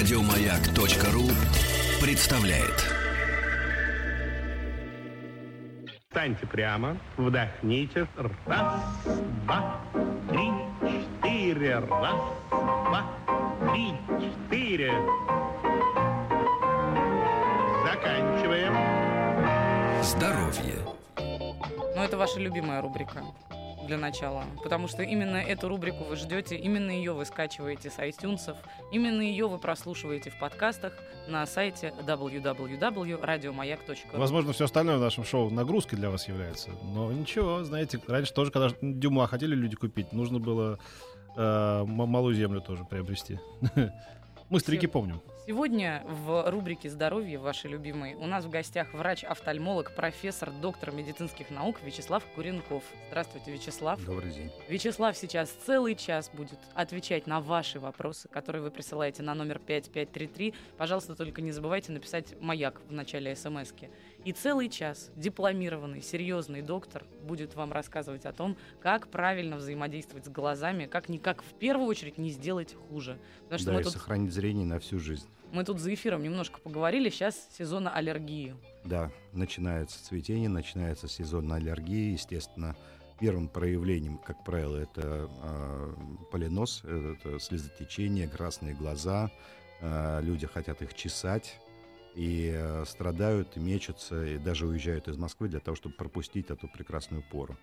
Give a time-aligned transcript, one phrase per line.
[0.00, 1.28] Радиомаяк.ру
[2.00, 2.86] представляет.
[6.08, 8.08] Встаньте прямо, вдохните.
[8.46, 8.82] Раз,
[9.44, 9.78] два,
[10.30, 10.50] три,
[10.90, 11.80] четыре.
[11.80, 12.18] Раз,
[12.50, 13.04] два,
[13.70, 14.90] три, четыре.
[17.84, 18.74] Заканчиваем.
[20.02, 20.76] Здоровье.
[21.94, 23.22] Ну, это ваша любимая рубрика
[23.86, 24.44] для начала.
[24.62, 28.56] Потому что именно эту рубрику вы ждете, именно ее вы скачиваете с iTunes,
[28.92, 30.92] именно ее вы прослушиваете в подкастах
[31.28, 34.18] на сайте www.radiomayak.ru.
[34.18, 36.70] Возможно, все остальное в нашем шоу нагрузкой для вас является.
[36.82, 40.78] Но ничего, знаете, раньше тоже, когда Дюма хотели люди купить, нужно было
[41.36, 43.38] э, малую землю тоже приобрести.
[44.50, 45.22] Мы старики помним.
[45.46, 51.78] Сегодня в рубрике «Здоровье» вашей любимой у нас в гостях врач-офтальмолог, профессор, доктор медицинских наук
[51.82, 52.84] Вячеслав Куренков.
[53.08, 54.04] Здравствуйте, Вячеслав.
[54.04, 54.50] Добрый день.
[54.68, 60.54] Вячеслав сейчас целый час будет отвечать на ваши вопросы, которые вы присылаете на номер 5533.
[60.76, 63.88] Пожалуйста, только не забывайте написать «Маяк» в начале смс -ки.
[64.26, 70.28] И целый час дипломированный, серьезный доктор будет вам рассказывать о том, как правильно взаимодействовать с
[70.28, 73.18] глазами, как никак в первую очередь не сделать хуже.
[73.44, 73.92] Потому что да, мы и тут...
[73.94, 75.26] сохранить зрение на всю жизнь.
[75.52, 78.54] Мы тут за эфиром немножко поговорили, сейчас сезон аллергии.
[78.84, 82.76] Да, начинается цветение, начинается сезон аллергии, естественно.
[83.18, 85.94] Первым проявлением, как правило, это э,
[86.30, 89.30] полинос, это слезотечение, красные глаза.
[89.80, 91.58] Э, люди хотят их чесать
[92.14, 96.68] и э, страдают, и мечутся, и даже уезжают из Москвы для того, чтобы пропустить эту
[96.68, 97.56] прекрасную пору.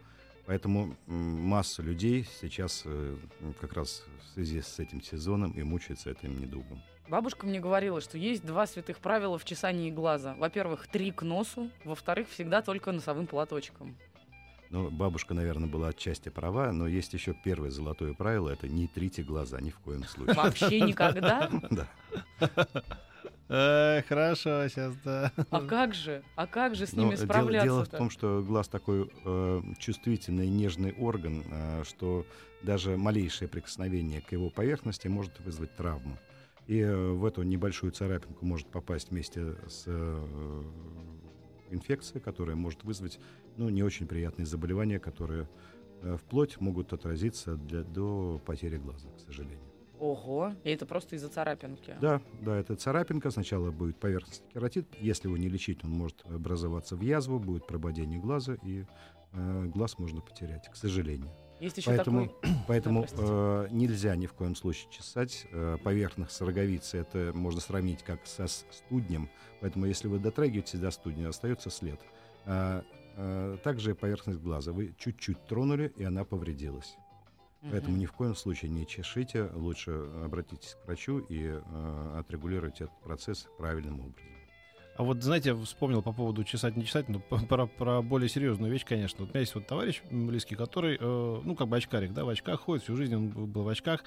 [0.45, 3.17] Поэтому масса людей сейчас э,
[3.59, 6.81] как раз в связи с этим сезоном и мучается этим недугом.
[7.09, 10.35] Бабушка мне говорила, что есть два святых правила в чесании глаза.
[10.35, 13.95] Во-первых, три к носу, во-вторых, всегда только носовым платочком.
[14.69, 19.23] Ну, бабушка, наверное, была отчасти права, но есть еще первое золотое правило— это не трите
[19.23, 20.35] глаза ни в коем случае.
[20.35, 21.49] Вообще никогда?
[21.69, 21.87] Да.
[23.49, 25.31] Э, хорошо, сейчас, да.
[25.51, 26.21] А как же?
[26.35, 27.65] А как же с ними Но справляться?
[27.65, 32.25] Дело, дело в том, что глаз такой э, чувствительный, нежный орган, э, что
[32.61, 36.17] даже малейшее прикосновение к его поверхности может вызвать травму.
[36.67, 40.63] И э, в эту небольшую царапинку может попасть вместе с э,
[41.71, 43.19] инфекцией, которая может вызвать
[43.55, 45.47] ну, не очень приятные заболевания, которые
[46.01, 49.61] э, вплоть могут отразиться для, до потери глаза, к сожалению.
[49.99, 51.95] Ого, и это просто из-за царапинки?
[51.99, 53.31] Да, да, это царапинка.
[53.31, 54.85] Сначала будет поверхностный кератит.
[54.99, 58.85] Если его не лечить, он может образоваться в язву, будет прободение глаза, и
[59.33, 61.31] э, глаз можно потерять, к сожалению.
[61.59, 62.51] Есть еще поэтому такой...
[62.67, 65.47] поэтому да, э, нельзя ни в коем случае чесать.
[65.51, 69.29] Э, поверхность роговицы это можно сравнить как со студнем.
[69.61, 71.99] Поэтому если вы дотрагиваетесь до студня, остается след.
[72.45, 72.83] Э,
[73.15, 74.71] э, также поверхность глаза.
[74.71, 76.95] Вы чуть-чуть тронули, и она повредилась.
[77.71, 79.91] Поэтому ни в коем случае не чешите, лучше
[80.23, 84.36] обратитесь к врачу и э, отрегулируйте этот процесс правильным образом.
[84.97, 87.19] А вот, знаете, вспомнил по поводу чесать, не чесать, но
[87.49, 89.19] про, про более серьезную вещь, конечно.
[89.19, 92.29] Вот у меня есть вот товарищ близкий, который, э, ну, как бы очкарик, да, в
[92.29, 94.03] очках ходит, всю жизнь он был в очках.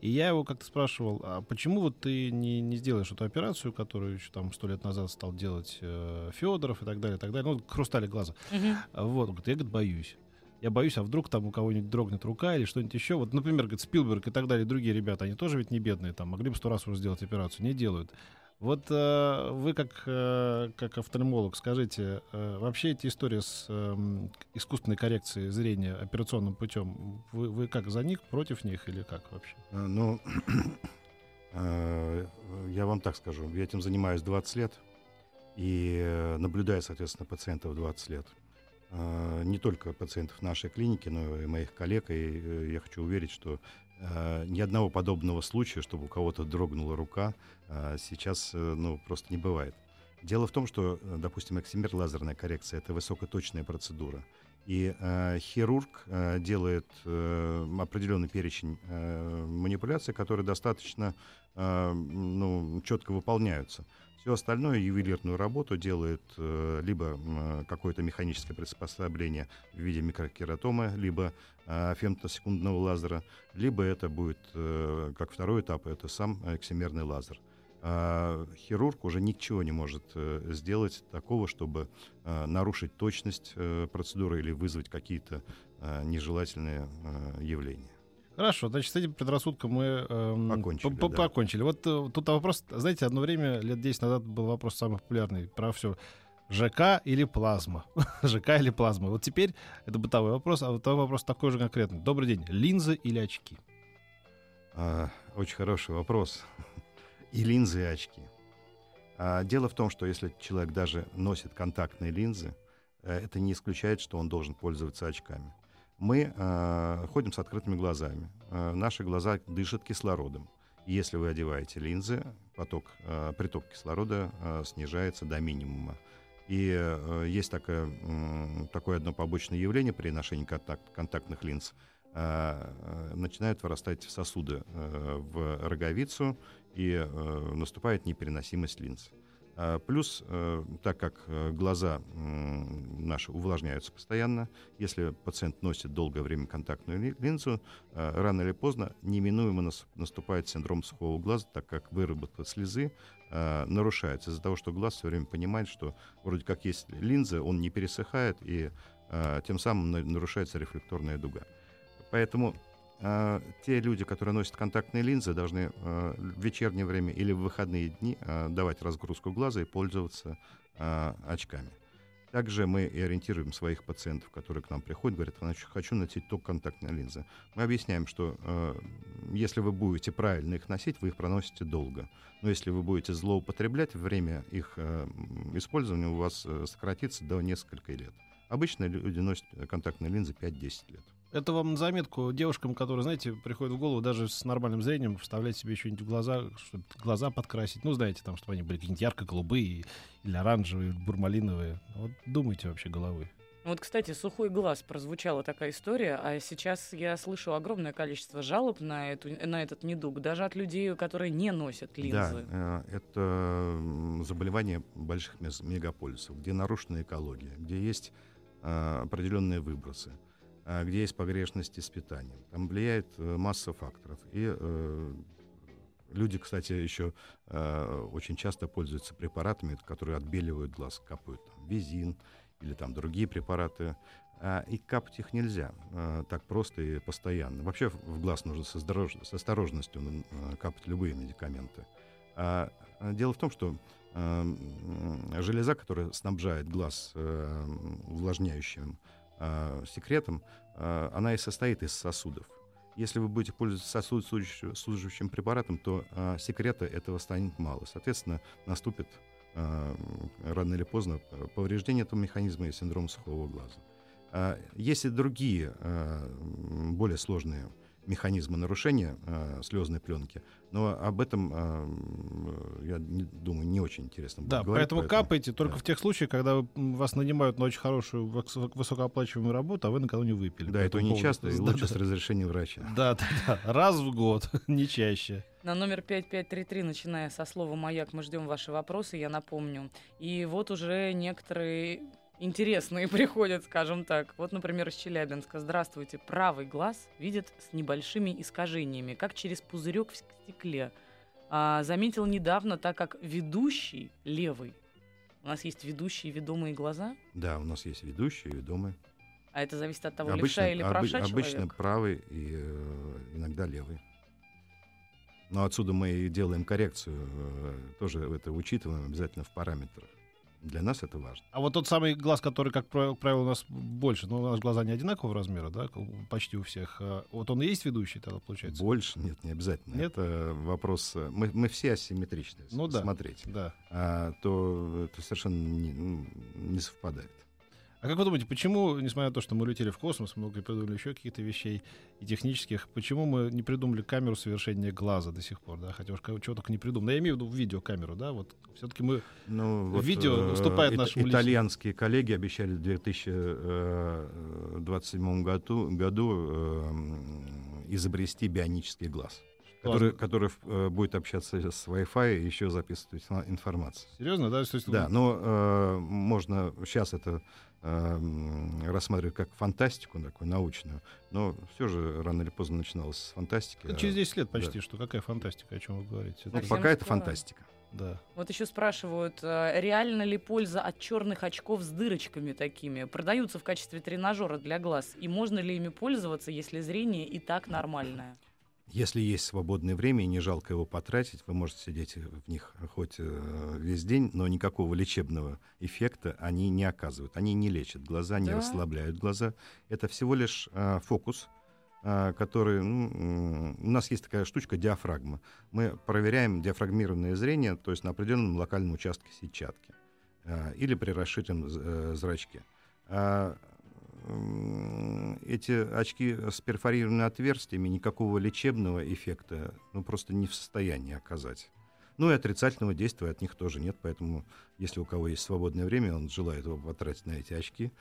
[0.00, 4.14] И я его как-то спрашивал, а почему вот ты не, не сделаешь эту операцию, которую
[4.14, 7.54] еще там сто лет назад стал делать э, Федоров и так далее, и так далее,
[7.54, 8.34] ну, хрустали глаза.
[8.50, 9.04] Угу.
[9.04, 10.16] Вот, он говорит, я, говорит, боюсь
[10.64, 13.16] я боюсь, а вдруг там у кого-нибудь дрогнет рука или что-нибудь еще.
[13.16, 16.28] Вот, например, говорит, Спилберг и так далее, другие ребята, они тоже ведь не бедные, там,
[16.28, 18.10] могли бы сто раз уже сделать операцию, не делают.
[18.60, 24.96] Вот э, вы как, э, как офтальмолог скажите, э, вообще эти истории с э, искусственной
[24.96, 29.54] коррекцией зрения операционным путем, вы, вы как за них, против них или как вообще?
[29.72, 30.20] Э, ну,
[31.52, 32.26] э,
[32.68, 34.72] я вам так скажу, я этим занимаюсь 20 лет
[35.56, 38.26] и э, наблюдаю, соответственно, пациентов 20 лет.
[38.90, 42.10] Не только пациентов нашей клиники, но и моих коллег.
[42.10, 43.58] И я хочу уверить, что
[44.46, 47.34] ни одного подобного случая, чтобы у кого-то дрогнула рука,
[47.68, 49.74] а, сейчас э, ну, просто не бывает.
[50.22, 54.24] Дело в том, что, допустим, эксимер лазерная коррекция это высокоточная процедура.
[54.66, 61.14] И э, хирург э, делает э, определенный перечень э, манипуляций, которые достаточно
[61.54, 63.84] э, ну, четко выполняются.
[64.24, 71.34] Все остальное, ювелирную работу делает э, либо э, какое-то механическое приспособление в виде микрокератома, либо
[71.66, 73.22] э, фемтосекундного лазера,
[73.52, 77.38] либо это будет, э, как второй этап, это сам эксимерный лазер.
[77.82, 81.90] А хирург уже ничего не может э, сделать такого, чтобы
[82.24, 85.42] э, нарушить точность э, процедуры или вызвать какие-то
[85.80, 87.93] э, нежелательные э, явления.
[88.36, 91.16] Хорошо, значит, с этим предрассудком мы эм, покончили, по да.
[91.16, 91.62] покончили.
[91.62, 95.70] Вот э, тут вопрос, знаете, одно время, лет 10 назад был вопрос самый популярный про
[95.70, 95.96] все.
[96.50, 97.84] ЖК или плазма?
[98.22, 99.08] ЖК или плазма?
[99.08, 99.54] Вот теперь
[99.86, 102.00] это бытовой вопрос, а второй вопрос такой же конкретный.
[102.00, 102.44] Добрый день.
[102.48, 103.56] Линзы или очки?
[104.74, 106.44] А, очень хороший вопрос.
[107.32, 108.22] и линзы, и очки.
[109.16, 112.54] А, дело в том, что если человек даже носит контактные линзы,
[113.02, 115.52] э, это не исключает, что он должен пользоваться очками.
[116.04, 118.28] Мы э, ходим с открытыми глазами.
[118.50, 120.50] Э, наши глаза дышат кислородом.
[120.84, 122.22] Если вы одеваете линзы,
[122.56, 125.96] поток, э, приток кислорода э, снижается до минимума.
[126.46, 131.72] И э, есть такое, э, такое одно побочное явление при ношении контакт, контактных линз.
[132.12, 136.36] Э, э, начинают вырастать сосуды э, в роговицу,
[136.74, 139.08] и э, наступает непереносимость линз.
[139.10, 139.23] А,
[139.86, 144.48] плюс, э, так как э, глаза наши увлажняются постоянно,
[144.78, 147.60] если пациент носит долгое время контактную линзу,
[147.92, 152.92] рано или поздно неминуемо наступает синдром сухого глаза, так как выработка слезы
[153.30, 157.70] нарушается из-за того, что глаз все время понимает, что вроде как есть линза, он не
[157.70, 158.70] пересыхает, и
[159.46, 161.42] тем самым нарушается рефлекторная дуга.
[162.10, 162.54] Поэтому
[163.00, 167.90] э, те люди, которые носят контактные линзы, должны э, в вечернее время или в выходные
[167.90, 170.38] дни э, давать разгрузку глаза и пользоваться
[170.76, 171.70] очками.
[172.34, 175.36] Также мы и ориентируем своих пациентов, которые к нам приходят, говорят,
[175.72, 177.24] хочу носить только контактные линзы.
[177.54, 178.74] Мы объясняем, что э,
[179.32, 182.10] если вы будете правильно их носить, вы их проносите долго.
[182.42, 185.06] Но если вы будете злоупотреблять, время их э,
[185.52, 188.14] использования у вас э, сократится до нескольких лет.
[188.48, 191.04] Обычно люди носят контактные линзы 5-10 лет.
[191.34, 195.56] Это вам на заметку девушкам, которые, знаете, приходят в голову даже с нормальным зрением вставлять
[195.56, 197.82] себе что-нибудь в глаза, чтобы глаза подкрасить.
[197.82, 199.84] Ну, знаете, там, чтобы они были какие-нибудь ярко-голубые
[200.22, 201.80] или оранжевые, бурмалиновые.
[201.96, 203.32] Вот думайте вообще головой.
[203.64, 209.10] Вот, кстати, сухой глаз прозвучала такая история, а сейчас я слышу огромное количество жалоб на,
[209.10, 212.46] эту, на этот недуг, даже от людей, которые не носят линзы.
[212.48, 218.12] Да, э, это заболевание больших мегаполисов, где нарушена экология, где есть
[218.62, 220.12] э, определенные выбросы.
[220.66, 222.42] А, где есть погрешности с питанием.
[222.50, 224.18] Там влияет э, масса факторов.
[224.32, 225.14] И э,
[226.10, 227.12] люди, кстати, еще
[227.48, 232.16] э, очень часто пользуются препаратами, которые отбеливают глаз, капают там, визин
[232.62, 233.94] или там другие препараты.
[234.40, 237.62] А, и капать их нельзя э, так просто и постоянно.
[237.62, 239.16] Вообще в глаз нужно с, осторож...
[239.22, 241.86] с осторожностью э, капать любые медикаменты.
[242.36, 242.70] А,
[243.00, 243.76] а дело в том, что
[244.14, 244.44] э,
[245.40, 247.64] железа, которая снабжает глаз э,
[248.06, 248.98] увлажняющим
[249.38, 250.42] э, секретом,
[250.76, 252.48] э, она и состоит из сосудов.
[252.96, 257.84] Если вы будете пользоваться сосуд служащим препаратом, то э, секрета этого станет мало.
[257.86, 259.08] Соответственно, наступит
[259.54, 259.96] э,
[260.44, 261.18] рано или поздно
[261.54, 263.80] повреждение этого механизма и синдром сухого глаза.
[264.32, 266.28] Э, есть и другие, э,
[266.92, 267.68] более сложные
[268.06, 270.42] механизмы нарушения э, слезной пленки.
[270.70, 274.82] Но об этом, э, я не, думаю, не очень интересно будет да, говорить.
[274.82, 275.78] Поэтому, поэтому капайте только да.
[275.78, 280.70] в тех случаях, когда вас нанимают на очень хорошую, высокооплачиваемую работу, а вы накануне выпили.
[280.70, 282.82] Да, это не часто, и лучше да, с разрешения врача.
[282.96, 283.72] Да, да, да.
[283.72, 285.44] Раз в год, не чаще.
[285.62, 289.90] На номер 5533, начиная со слова «Маяк», мы ждем ваши вопросы, я напомню.
[290.18, 292.02] И вот уже некоторые
[292.38, 294.34] интересные приходят, скажем так.
[294.36, 295.60] Вот, например, из Челябинска.
[295.60, 296.18] Здравствуйте.
[296.18, 300.92] Правый глаз видит с небольшими искажениями, как через пузырек в стекле.
[301.50, 304.74] А, заметил недавно, так как ведущий левый.
[305.42, 307.16] У нас есть ведущие и ведомые глаза?
[307.34, 308.94] Да, у нас есть ведущие и ведомые.
[309.52, 313.66] А это зависит от того, обычно, левша или правша оби- Обычно правый и э, иногда
[313.66, 314.00] левый.
[315.50, 320.08] Но отсюда мы и делаем коррекцию, э, тоже это учитываем обязательно в параметрах.
[320.64, 321.44] Для нас это важно.
[321.50, 324.82] А вот тот самый глаз, который, как правило, у нас больше, но у нас глаза
[324.82, 325.88] не одинакового размера, да,
[326.30, 326.96] почти у всех.
[327.00, 328.82] А вот он и есть ведущий тогда, получается?
[328.82, 329.18] Больше?
[329.18, 329.94] Нет, не обязательно.
[329.94, 330.12] Нет?
[330.12, 331.12] Это вопрос...
[331.16, 332.64] Э, мы, мы все асимметричны.
[332.70, 333.02] Ну да.
[333.02, 333.42] Смотреть.
[333.46, 333.74] Да.
[333.90, 337.30] А, то это совершенно не, ну, не совпадает.
[338.04, 340.92] А как вы думаете, почему, несмотря на то, что мы летели в космос, много придумали
[340.92, 341.82] еще каких-то вещей
[342.20, 345.92] и технических, почему мы не придумали камеру совершения глаза до сих пор, да?
[345.92, 347.14] Хотя уж чего только не придумали.
[347.14, 348.32] Я имею в виду видеокамеру, да?
[348.32, 352.10] Вот все-таки мы ну, вот, видео уступает э, нашему Итальянские личному.
[352.10, 356.92] коллеги обещали в 2027 году, году э,
[357.88, 359.42] изобрести бионический глаз
[359.84, 364.08] который, который э, будет общаться с Wi-Fi и еще записывать информацию.
[364.18, 364.60] Серьезно, да?
[364.60, 367.42] Есть, да, но э, можно сейчас это
[367.84, 373.84] рассматривать как фантастику такую научную, но все же рано или поздно начиналось с фантастики.
[373.84, 374.80] Это через 10 лет почти, да.
[374.80, 376.42] что какая фантастика, о чем вы говорите?
[376.46, 376.88] Ну, пока скоро.
[376.88, 377.66] это фантастика.
[377.92, 378.20] Да.
[378.34, 383.04] Вот еще спрашивают, э, реально ли польза от черных очков с дырочками такими?
[383.04, 385.14] Продаются в качестве тренажера для глаз.
[385.20, 388.36] И можно ли ими пользоваться, если зрение и так нормальное?
[388.86, 393.16] Если есть свободное время и не жалко его потратить, вы можете сидеть в них хоть
[393.18, 397.36] э, весь день, но никакого лечебного эффекта они не оказывают.
[397.36, 398.58] Они не лечат глаза, не да.
[398.58, 399.54] расслабляют глаза.
[399.88, 401.48] Это всего лишь э, фокус,
[402.06, 402.82] а, который...
[402.82, 405.40] Ну, у нас есть такая штучка диафрагма.
[405.72, 409.94] Мы проверяем диафрагмированное зрение, то есть на определенном локальном участке сетчатки
[410.44, 412.62] а, или при расшитом э, зрачке.
[415.46, 421.70] Эти очки с перфорированными отверстиями никакого лечебного эффекта ну, просто не в состоянии оказать.
[422.16, 424.44] Ну и отрицательного действия от них тоже нет, поэтому
[424.78, 427.92] если у кого есть свободное время, он желает его потратить на эти очки,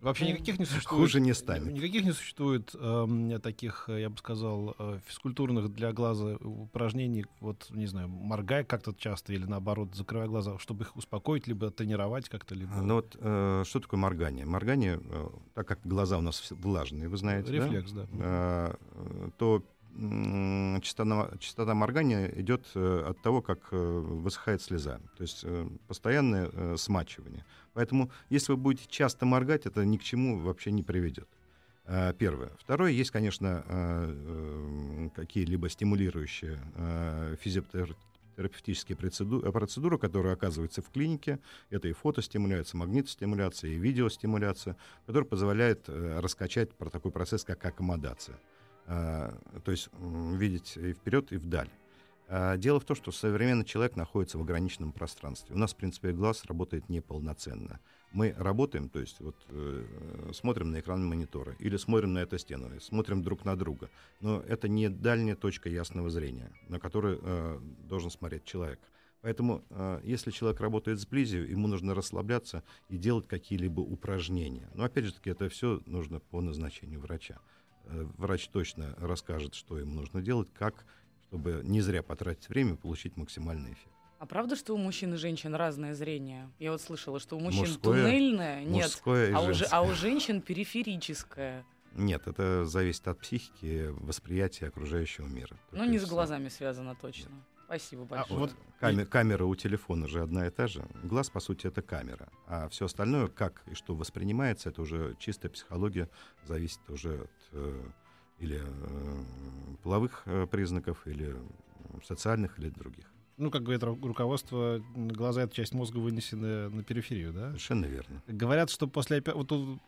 [0.00, 1.02] Вообще Ну, никаких не существует.
[1.02, 1.72] хуже не станет.
[1.72, 7.26] Никаких не существует эм, таких, э, я бы сказал, э, физкультурных для глаза упражнений.
[7.40, 12.28] Вот, не знаю, моргай как-то часто или наоборот, закрывай глаза, чтобы их успокоить, либо тренировать
[12.28, 12.74] как-то, либо...
[12.76, 14.46] Ну вот э, что такое моргание?
[14.46, 17.56] Моргание, э, так как глаза у нас влажные, вы знаете, да?
[17.66, 18.06] Рефлекс, да.
[18.12, 19.64] Э, э, то
[19.96, 25.00] м, частота, частота моргания идет э, от того, как э, высыхает слеза.
[25.16, 27.44] То есть э, постоянное э, смачивание.
[27.78, 31.28] Поэтому, если вы будете часто моргать, это ни к чему вообще не приведет.
[31.84, 32.50] Э, Первое.
[32.58, 41.38] Второе, есть, конечно, э, э, какие-либо стимулирующие э, физиотерапевтические процеду- процедуры, которые оказываются в клинике.
[41.70, 48.40] Это и фотостимуляция, магнитостимуляция, и видеостимуляция, которая позволяет э, раскачать про такой процесс, как аккомодация.
[48.86, 51.70] А, то есть видеть и вперед, и вдаль.
[52.28, 55.54] А, Дело в том, что современный человек находится в ограниченном пространстве.
[55.54, 57.80] У нас, в принципе, глаз работает неполноценно.
[58.12, 62.68] Мы работаем, то есть вот э, смотрим на экран монитора или смотрим на эту стену,
[62.80, 63.90] смотрим друг на друга.
[64.20, 68.78] Но это не дальняя точка ясного зрения, на которую э, должен смотреть человек.
[69.22, 74.70] Поэтому, э, если человек работает сблизи, ему нужно расслабляться и делать какие-либо упражнения.
[74.74, 77.38] Но опять же таки, это все нужно по назначению врача.
[77.84, 80.84] Э, Врач точно расскажет, что ему нужно делать, как,
[81.28, 83.92] чтобы не зря потратить время и получить максимальный эффект.
[84.18, 86.50] А правда, что у мужчин и женщин разное зрение?
[86.58, 89.94] Я вот слышала, что у мужчин Мужское- туннельное, нет, Мужское и а у, а у
[89.94, 91.64] женщин периферическое.
[91.92, 95.56] Нет, это зависит от психики, восприятия окружающего мира.
[95.72, 96.16] Ну, не с всего.
[96.16, 97.30] глазами связано точно.
[97.66, 98.40] Спасибо большое.
[98.40, 100.84] вот Каме- камера у телефона же одна и та же.
[101.04, 102.28] Глаз, по сути, это камера.
[102.46, 106.08] А все остальное, как и что воспринимается, это уже чистая психология,
[106.44, 107.82] зависит уже от э,
[108.38, 109.24] или э,
[109.82, 111.36] половых э, признаков, или
[112.04, 113.06] социальных, или других.
[113.38, 117.46] Ну, как говорит ру- руководство, глаза— это часть мозга, вынесенная на периферию, да?
[117.50, 118.20] Совершенно верно.
[118.26, 119.80] Говорят, что после вот тут,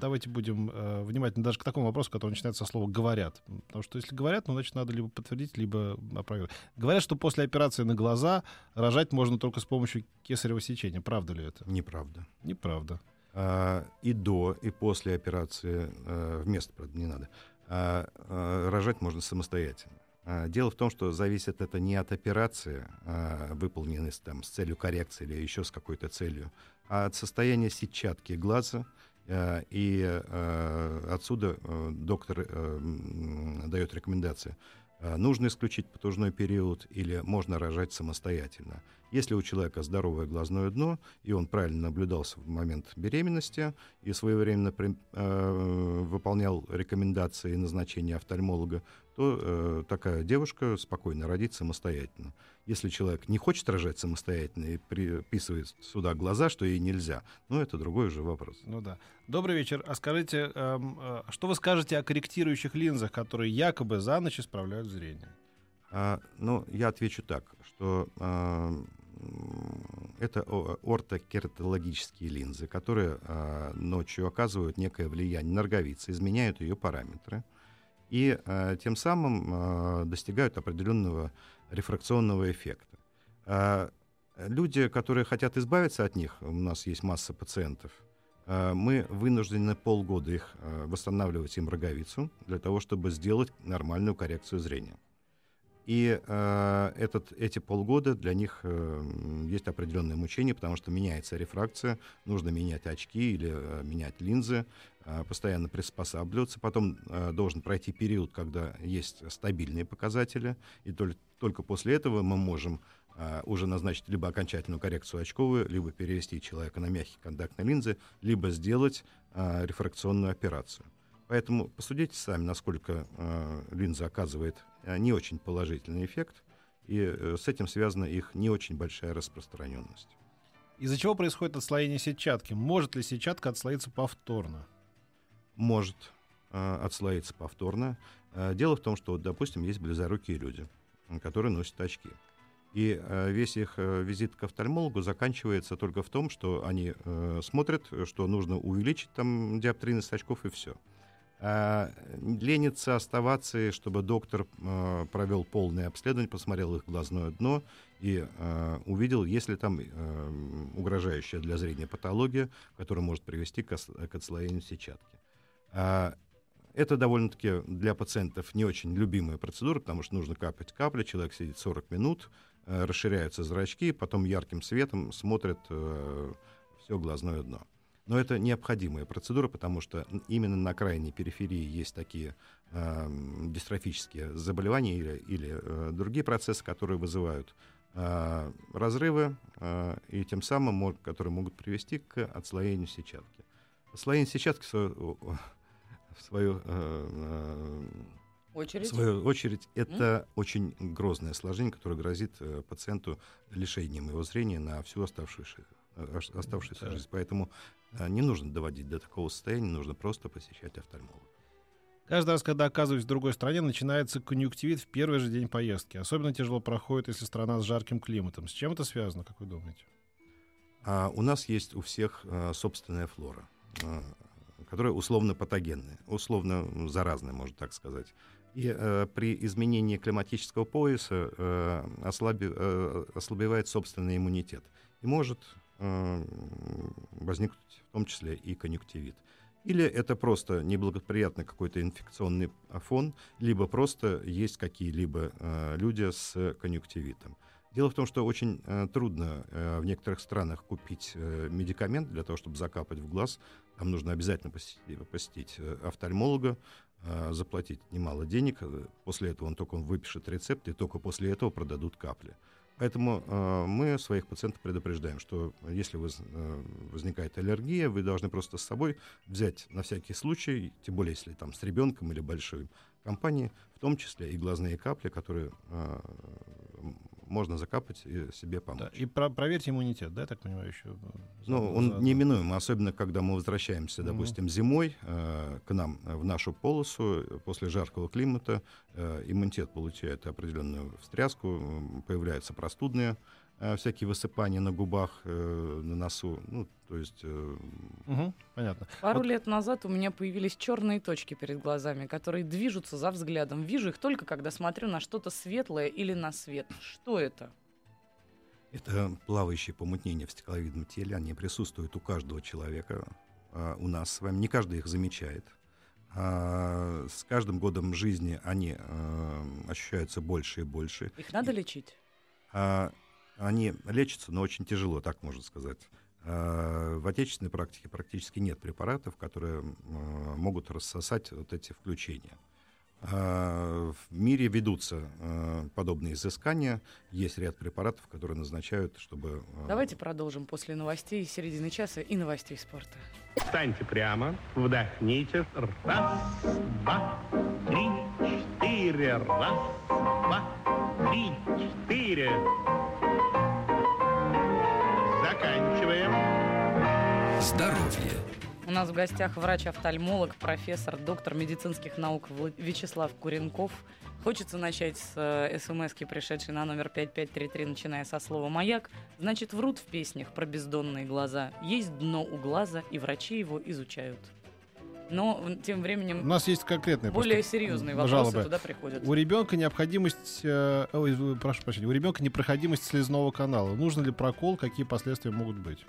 [0.00, 3.42] давайте будем э, внимательны даже к такому вопросу, который начинается со слова «говорят».
[3.66, 6.52] Потому что если говорят, ну, значит, надо либо подтвердить, либо опровергнуть.
[6.76, 11.00] Говорят, что после операции на глаза рожать можно только с помощью кесарево сечения.
[11.00, 11.68] Правда ли это?
[11.68, 12.28] Неправда.
[12.44, 13.00] Неправда.
[13.34, 17.28] А, и до, и после операции, э, вместо, правда, не надо,
[17.68, 19.96] а, а, рожать можно самостоятельно.
[20.24, 24.76] А, Дело в том, что зависит это не от операции, а, выполненной там, с целью
[24.76, 26.52] коррекции или еще с какой-то целью,
[26.88, 28.84] а от состояния сетчатки глаза.
[29.28, 34.56] а, И а, отсюда э, доктор м, дает рекомендации.
[35.02, 38.80] А, Нужно исключить потужной период или можно рожать самостоятельно.
[39.10, 44.72] Если у человека здоровое глазное дно, и он правильно наблюдался в момент беременности и своевременно
[44.72, 48.82] при- э, выполнял рекомендации и назначения офтальмолога,
[49.16, 52.32] то э, такая девушка спокойно родит самостоятельно.
[52.66, 57.76] Если человек не хочет рожать самостоятельно и приписывает сюда глаза, что ей нельзя, ну это
[57.76, 58.56] другой уже вопрос.
[58.64, 58.98] Ну да.
[59.28, 59.84] Добрый вечер.
[59.86, 64.88] А скажите, эм, э, что вы скажете о корректирующих линзах, которые якобы за ночь исправляют
[64.88, 65.34] зрение?
[65.90, 68.72] А, ну, я отвечу так, что а,
[70.18, 77.44] это ортокератологические линзы, которые а, ночью оказывают некое влияние на роговицы, изменяют ее параметры
[78.12, 81.32] и а, тем самым а, достигают определенного
[81.70, 82.98] рефракционного эффекта.
[83.46, 83.90] А,
[84.36, 87.90] люди, которые хотят избавиться от них, у нас есть масса пациентов,
[88.46, 94.58] а, мы вынуждены полгода их а, восстанавливать им роговицу для того, чтобы сделать нормальную коррекцию
[94.58, 94.98] зрения.
[95.86, 101.98] И э, этот, эти полгода для них э, есть определенное мучение, потому что меняется рефракция,
[102.24, 104.64] нужно менять очки или э, менять линзы,
[105.04, 106.60] э, постоянно приспосабливаться.
[106.60, 112.36] Потом э, должен пройти период, когда есть стабильные показатели, и толь- только после этого мы
[112.36, 112.80] можем
[113.16, 118.50] э, уже назначить либо окончательную коррекцию очковую, либо перевести человека на мягкие контактные линзы, либо
[118.50, 120.86] сделать э, рефракционную операцию.
[121.26, 126.42] Поэтому посудите сами, насколько э, линза оказывает не очень положительный эффект,
[126.86, 130.08] и э, с этим связана их не очень большая распространенность.
[130.78, 132.54] Из-за чего происходит отслоение сетчатки?
[132.54, 134.66] Может ли сетчатка отслоиться повторно?
[135.54, 135.96] Может
[136.50, 137.98] э, отслоиться повторно.
[138.32, 140.66] Э, дело в том, что, вот, допустим, есть близорукие люди,
[141.20, 142.10] которые носят очки.
[142.72, 147.40] И э, весь их э, визит к офтальмологу заканчивается только в том, что они э,
[147.42, 150.74] смотрят, что нужно увеличить там диоптрийность очков и все.
[151.44, 157.64] А, ленится оставаться, и чтобы доктор э, провел полное обследование, посмотрел их глазное дно
[157.98, 163.76] и э, увидел, есть ли там э, угрожающая для зрения патология, которая может привести к,
[163.76, 165.18] к отслоению сетчатки.
[165.72, 166.14] А,
[166.74, 171.58] это довольно-таки для пациентов не очень любимая процедура, потому что нужно капать капли, человек сидит
[171.58, 172.30] 40 минут,
[172.66, 176.32] э, расширяются зрачки, потом ярким светом смотрит э,
[176.84, 177.66] все глазное дно.
[178.06, 182.34] Но это необходимая процедура, потому что именно на крайней периферии есть такие
[182.72, 183.06] э,
[183.46, 187.54] дистрофические заболевания или, или э, другие процессы, которые вызывают
[187.94, 193.44] э, разрывы э, и тем самым, мо- которые могут привести к отслоению сетчатки.
[193.92, 194.94] Отслоение сетчатки, в свою,
[196.16, 197.82] в свою, э, э,
[198.54, 198.88] в Очередь.
[198.88, 203.18] свою очередь, это очень грозное осложнение, которое грозит э, пациенту
[203.50, 205.64] лишением его зрения на всю оставшуюся,
[205.96, 206.90] э, ос- оставшуюся Да.
[206.90, 207.06] жизнь.
[207.10, 207.48] Поэтому
[208.08, 211.26] не нужно доводить до такого состояния, нужно просто посещать офтальмолога.
[212.06, 215.96] Каждый раз, когда оказываюсь в другой стране, начинается конъюнктивит в первый же день поездки.
[215.96, 218.48] Особенно тяжело проходит, если страна с жарким климатом.
[218.48, 219.84] С чем это связано, как вы думаете?
[220.84, 223.48] А у нас есть у всех э, собственная флора,
[223.82, 224.02] э,
[224.68, 228.12] которая условно патогенная, условно заразная, можно так сказать.
[228.54, 234.64] И э, при изменении климатического пояса э, ослаби- э, ослабевает собственный иммунитет.
[235.02, 235.38] И может
[237.12, 239.16] возникнуть в том числе и конъюнктивит.
[239.64, 247.36] Или это просто неблагоприятный какой-то инфекционный фон, либо просто есть какие-либо э, люди с конъюнктивитом.
[247.72, 252.24] Дело в том, что очень э, трудно э, в некоторых странах купить э, медикамент для
[252.24, 253.38] того, чтобы закапать в глаз.
[253.78, 256.58] Там нужно обязательно посетить, посетить э, офтальмолога,
[257.04, 258.58] э, заплатить немало денег.
[258.62, 262.36] Э, После этого он только выпишет рецепт, и только после этого продадут капли.
[262.82, 268.58] Поэтому э, мы своих пациентов предупреждаем, что если воз- э, возникает аллергия, вы должны просто
[268.58, 268.96] с собой
[269.28, 272.68] взять на всякий случай, тем более если там с ребенком или большой
[273.04, 276.02] компанией, в том числе и глазные капли, которые м,
[277.32, 278.80] можно закапать и себе помочь.
[278.80, 280.90] Да, И про- проверьте иммунитет, да, я так понимаю, еще?
[280.90, 280.94] э,
[281.46, 282.06] Ну, он заодно.
[282.06, 287.38] неминуем, особенно когда мы возвращаемся, допустим, зимой э, к нам э, в нашу полосу э,
[287.44, 288.62] после жаркого климата.
[288.94, 293.16] э, иммунитет получает определенную встряску, появляются простудные
[293.76, 296.40] всякие высыпания на губах, э, на носу.
[296.48, 297.56] Ну, то есть э,
[298.06, 298.88] Мгм, понятно.
[299.00, 303.62] Пару Вот- лет назад у меня появились черные точки перед глазами, которые движутся за взглядом.
[303.62, 306.66] Вижу их только, когда смотрю на что-то светлое или на свет.
[306.80, 307.50] Что это?
[308.72, 311.14] это плавающие помутнения в стекловидном теле.
[311.14, 313.06] Они присутствуют у каждого человека,
[313.52, 314.38] а, у нас с вами.
[314.38, 315.44] Не каждый их замечает.
[316.14, 321.12] А, с каждым годом жизни они э, ощущаются больше и больше.
[321.16, 321.96] Их надо лечить?
[322.52, 322.92] А,
[323.38, 325.78] они лечатся, но очень тяжело, так можно сказать.
[326.24, 329.76] А, в отечественной практике практически нет препаратов, которые м,
[330.38, 332.36] могут рассосать вот эти включения.
[333.00, 335.02] А, В мире ведутся
[335.74, 336.80] подобные изыскания.
[337.10, 339.42] Есть ряд препаратов, которые назначают, чтобы...
[339.66, 342.96] Давайте продолжим после новостей середины часа и новостей спорта.
[343.36, 345.44] Встаньте прямо, вдохните.
[345.82, 346.20] Раз,
[346.84, 347.18] два,
[347.66, 347.88] три,
[348.60, 349.16] четыре.
[349.16, 352.30] Раз, два, три, четыре.
[357.54, 358.12] Здоровье.
[358.66, 363.72] У нас в гостях врач-офтальмолог, профессор, доктор медицинских наук Вячеслав Куренков.
[364.24, 368.88] Хочется начать с э, смс-ки, пришедшей на номер 5533, начиная со слова «маяк».
[369.18, 371.50] Значит, врут в песнях про бездонные глаза.
[371.62, 374.20] Есть дно у глаза, и врачи его изучают.
[375.10, 378.42] Но тем У временем нас есть конкретные более просто, серьезные вопросы жалобы.
[378.44, 379.06] туда приходят.
[379.06, 383.74] У ребенка необходимость, э, ой, прошу прощения, у ребенка непроходимость слезного канала.
[383.74, 385.84] Нужен ли прокол, какие последствия могут быть?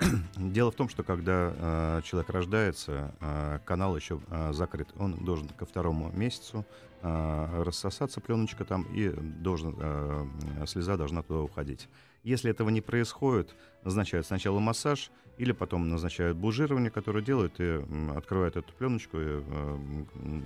[0.36, 5.48] Дело в том, что когда э, человек рождается, э, канал еще э, закрыт, он должен
[5.48, 6.64] ко второму месяцу
[7.02, 10.26] э, рассосаться пленочка там и должен э,
[10.66, 11.88] слеза должна туда уходить.
[12.22, 17.80] Если этого не происходит, назначают сначала массаж или потом назначают бужирование, которое делают и
[18.14, 20.42] открывают эту пленочку, и э,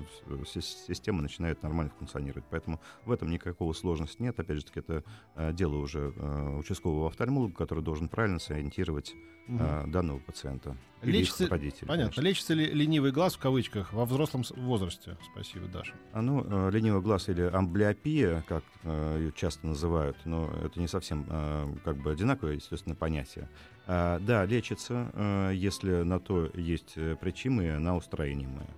[0.47, 2.45] с- система начинает нормально функционировать.
[2.51, 4.39] Поэтому в этом никакого сложности нет.
[4.39, 5.03] Опять же таки, это
[5.35, 9.15] э, дело уже э, участкового офтальмолога, который должен правильно сориентировать
[9.49, 10.77] э, данного пациента.
[11.03, 11.89] Лечится- родителей.
[11.89, 12.13] Понятно.
[12.13, 12.21] конечно.
[12.23, 15.19] Лечится ли ленивый глаз в кавычках во взрослом возрасте?
[15.33, 15.93] Спасибо, Даша.
[16.13, 20.87] А, ну, э, ленивый глаз или амблиопия, как э, ее часто называют, но это не
[20.89, 23.49] совсем э, как бы одинаковое, естественно, понятие.
[23.87, 28.69] А, да, лечится, э, если на то есть э, причины, она устранимая.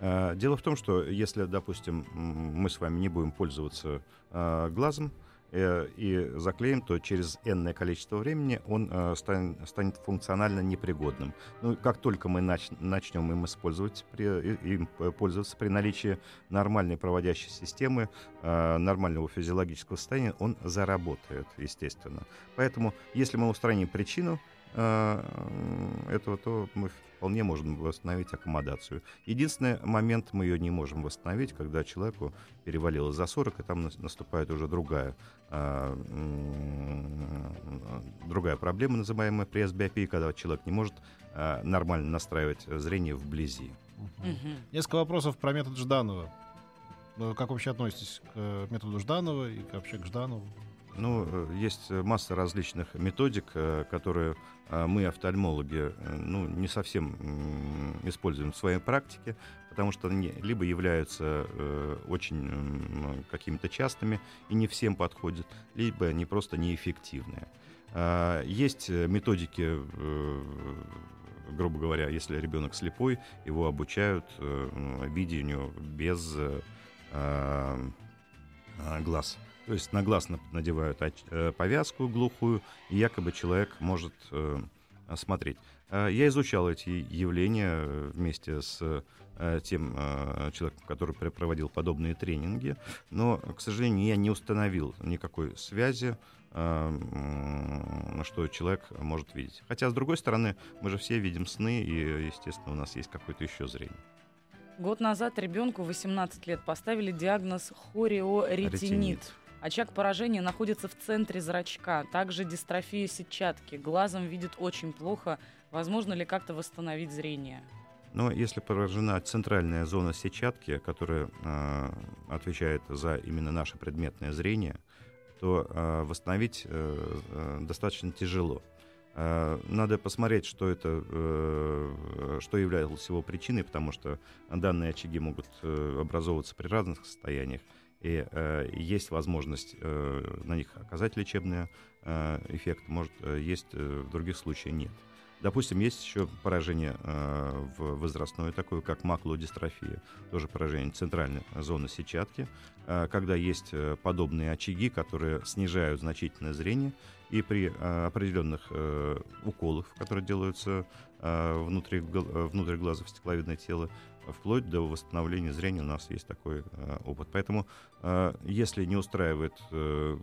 [0.00, 4.02] А, Дело в том, что если, допустим, мы с вами не будем пользоваться
[4.32, 5.12] а, глазом,
[5.52, 11.32] э, и заклеим, то через энное количество времени он стан, станет функционально непригодным.
[11.62, 16.18] Ну, как только мы нач, начнем им использовать, им пользоваться при наличии
[16.50, 18.08] нормальной проводящей системы,
[18.42, 22.24] нормального физиологического состояния, он заработает, естественно.
[22.56, 24.40] Поэтому, если мы устраним причину,
[24.76, 29.02] этого, то мы вполне можем восстановить аккомодацию.
[29.24, 32.32] Единственный момент, мы ее не можем восстановить, когда человеку
[32.64, 35.16] перевалило за 40, и там наступает уже другая,
[35.50, 35.96] а,
[38.26, 40.94] другая проблема, называемая пресс-биопия, когда человек не может
[41.34, 43.70] а, нормально настраивать зрение вблизи.
[44.18, 44.48] Угу.
[44.72, 46.30] Несколько вопросов про метод Жданова.
[47.16, 50.46] Ну, как вообще относитесь к методу Жданова и вообще к Жданову?
[50.98, 54.34] Ну, э, есть масса различных методик, э, которые
[54.68, 57.16] э, мы, офтальмологи, ну, не совсем
[58.04, 59.36] используем в своей практике,
[59.70, 61.46] потому что они либо являются
[62.08, 67.46] очень какими-то частыми и не всем подходят, либо они просто неэффективные.
[67.92, 69.78] А, есть методики,
[71.50, 76.36] грубо говоря, если ребенок слепой, его обучают видению без
[79.04, 79.38] глаз.
[79.66, 80.98] То есть на глаз надевают
[81.30, 84.60] э, повязку глухую, и якобы человек может э,
[85.16, 85.56] смотреть.
[85.90, 89.02] Э, я изучал эти явления вместе с
[89.64, 89.94] тем
[90.54, 92.74] человеком, который проводил подобные тренинги,
[93.10, 96.16] но, к сожалению, я не установил никакой связи,
[96.52, 99.62] что человек может видеть.
[99.68, 103.44] Хотя, с другой стороны, мы же все видим сны, и, естественно, у нас есть какое-то
[103.44, 104.00] еще зрение.
[104.78, 108.72] Год назад ребенку 18 лет поставили диагноз хориоретинит.
[108.72, 109.34] Ретинит.
[109.66, 112.04] Очаг поражения находится в центре зрачка.
[112.12, 113.74] Также дистрофия сетчатки.
[113.74, 115.40] Глазом видит очень плохо.
[115.72, 117.64] Возможно ли как-то восстановить зрение?
[118.14, 121.88] Но если поражена центральная зона сетчатки, которая э,
[122.28, 124.76] отвечает за именно наше предметное зрение,
[125.40, 128.62] то э, восстановить э, э, достаточно тяжело.
[129.16, 134.18] Надо посмотреть, что это, э, что являлось его причиной, потому что
[134.50, 137.62] данные очаги могут э, образовываться при разных состояниях
[138.00, 141.68] и э, есть возможность э, на них оказать лечебный
[142.02, 144.92] э, эффект, может, э, есть э, в других случаях нет.
[145.42, 152.48] Допустим, есть еще поражение э, возрастное, такое как макулодистрофия, тоже поражение центральной зоны сетчатки,
[152.86, 156.92] э, когда есть э, подобные очаги, которые снижают значительное зрение,
[157.30, 160.86] и при э, определенных э, уколах, которые делаются
[161.20, 163.90] э, внутри, внутри глаза в стекловидное тело,
[164.32, 167.28] вплоть до восстановления зрения у нас есть такой э, опыт.
[167.32, 167.66] Поэтому,
[168.02, 170.16] э, если не устраивает э,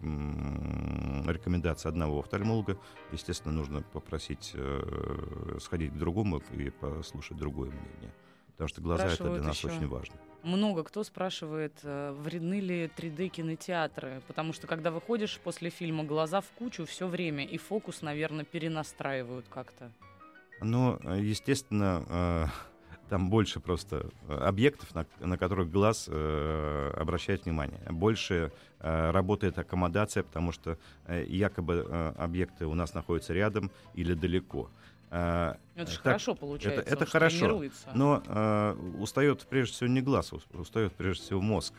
[1.28, 2.78] рекомендация одного офтальмолога,
[3.12, 8.14] естественно, нужно попросить э, сходить к другому и послушать другое мнение.
[8.54, 10.16] Потому что глаза это для нас очень важно.
[10.44, 16.48] Много кто спрашивает, э, вредны ли 3D-кинотеатры, потому что когда выходишь после фильма, глаза в
[16.52, 19.92] кучу все время, и фокус, наверное, перенастраивают как-то.
[20.62, 22.46] Ну, естественно, э,
[23.10, 27.80] там больше просто э, объектов, на, на которых глаз э, обращает внимание.
[27.90, 34.14] Больше э, работает аккомодация, потому что э, якобы э, объекты у нас находятся рядом или
[34.14, 34.70] далеко.
[35.12, 36.82] Э, это же хорошо получается.
[36.82, 37.64] Это, это хорошо.
[37.94, 41.74] Но э, устает прежде всего не глаз, устает прежде всего мозг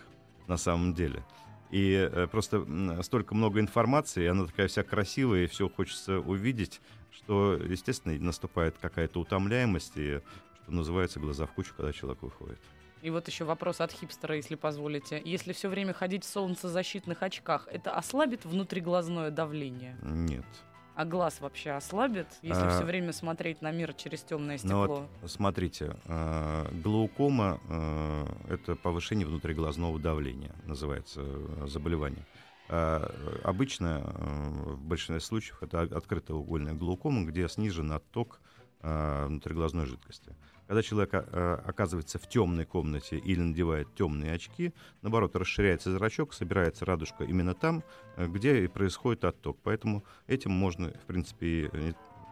[0.47, 1.25] на самом деле.
[1.71, 2.65] И э, просто
[3.03, 9.19] столько много информации, она такая вся красивая, и все хочется увидеть, что, естественно, наступает какая-то
[9.21, 10.21] утомляемость, и
[10.65, 12.59] что называется, глаза в кучу, когда человек выходит.
[13.03, 15.21] И вот еще вопрос от хипстера, если позволите.
[15.25, 19.99] Если все время ходить в солнцезащитных очках, это ослабит внутриглазное давление?
[20.03, 20.47] Нет.
[20.95, 24.87] А глаз вообще ослабит, если а, все время смотреть на мир через темное стекло?
[24.87, 32.25] Ну вот, смотрите, э, глаукома э, это повышение внутриглазного давления, называется э, заболевание.
[32.69, 33.07] Э,
[33.43, 38.41] обычно, э, в большинстве случаев, это открытая угольная глаукома, где снижен отток
[38.81, 40.35] э, внутриглазной жидкости.
[40.67, 44.73] Когда человек э, оказывается в темной комнате или надевает темные очки,
[45.03, 47.85] наоборот, расширяется зрачок, собирается радужка именно там,
[48.17, 49.59] э, где и происходит отток.
[49.63, 51.71] Поэтому этим можно, в принципе,